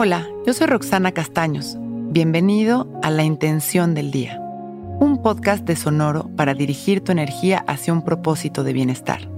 [0.00, 1.76] Hola, yo soy Roxana Castaños.
[1.80, 4.38] Bienvenido a La Intención del Día,
[5.00, 9.28] un podcast de Sonoro para dirigir tu energía hacia un propósito de bienestar.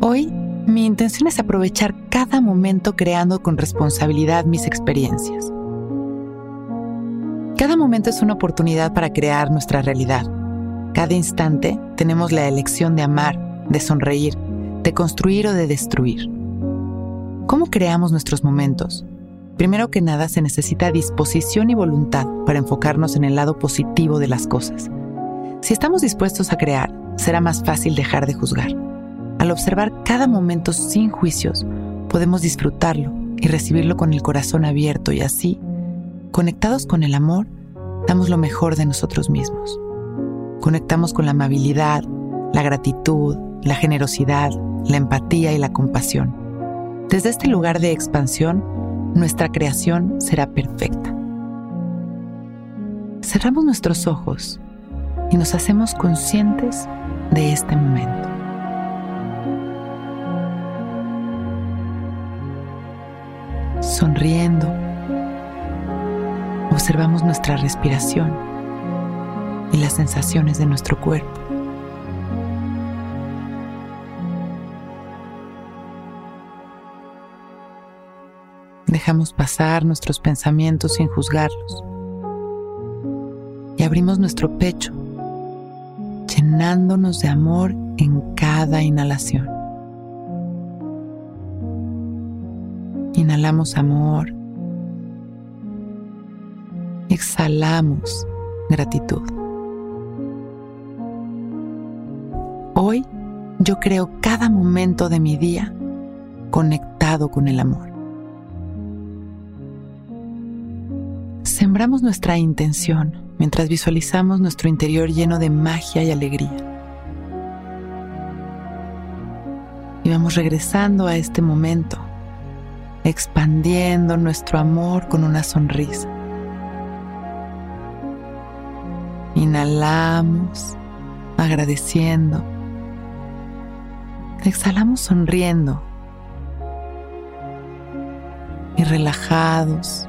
[0.00, 0.26] Hoy,
[0.66, 5.52] mi intención es aprovechar cada momento creando con responsabilidad mis experiencias.
[7.56, 10.26] Cada momento es una oportunidad para crear nuestra realidad.
[10.94, 14.36] Cada instante tenemos la elección de amar, de sonreír,
[14.82, 16.43] de construir o de destruir.
[17.46, 19.04] ¿Cómo creamos nuestros momentos?
[19.58, 24.28] Primero que nada se necesita disposición y voluntad para enfocarnos en el lado positivo de
[24.28, 24.90] las cosas.
[25.60, 28.74] Si estamos dispuestos a crear, será más fácil dejar de juzgar.
[29.38, 31.66] Al observar cada momento sin juicios,
[32.08, 35.60] podemos disfrutarlo y recibirlo con el corazón abierto y así,
[36.30, 37.46] conectados con el amor,
[38.08, 39.78] damos lo mejor de nosotros mismos.
[40.62, 42.04] Conectamos con la amabilidad,
[42.54, 44.50] la gratitud, la generosidad,
[44.86, 46.43] la empatía y la compasión
[47.08, 48.64] desde este lugar de expansión,
[49.14, 51.14] nuestra creación será perfecta.
[53.22, 54.60] Cerramos nuestros ojos
[55.30, 56.88] y nos hacemos conscientes
[57.30, 58.28] de este momento.
[63.80, 64.68] Sonriendo,
[66.70, 68.32] observamos nuestra respiración
[69.72, 71.63] y las sensaciones de nuestro cuerpo.
[78.94, 81.82] Dejamos pasar nuestros pensamientos sin juzgarlos.
[83.76, 84.92] Y abrimos nuestro pecho,
[86.32, 89.48] llenándonos de amor en cada inhalación.
[93.14, 94.32] Inhalamos amor.
[97.08, 98.24] Exhalamos
[98.70, 99.28] gratitud.
[102.74, 103.04] Hoy
[103.58, 105.74] yo creo cada momento de mi día
[106.52, 107.93] conectado con el amor.
[111.74, 116.56] Sembramos nuestra intención mientras visualizamos nuestro interior lleno de magia y alegría.
[120.04, 121.98] Y vamos regresando a este momento,
[123.02, 126.08] expandiendo nuestro amor con una sonrisa.
[129.34, 130.76] Inhalamos,
[131.36, 132.44] agradeciendo.
[134.44, 135.82] Exhalamos sonriendo
[138.76, 140.08] y relajados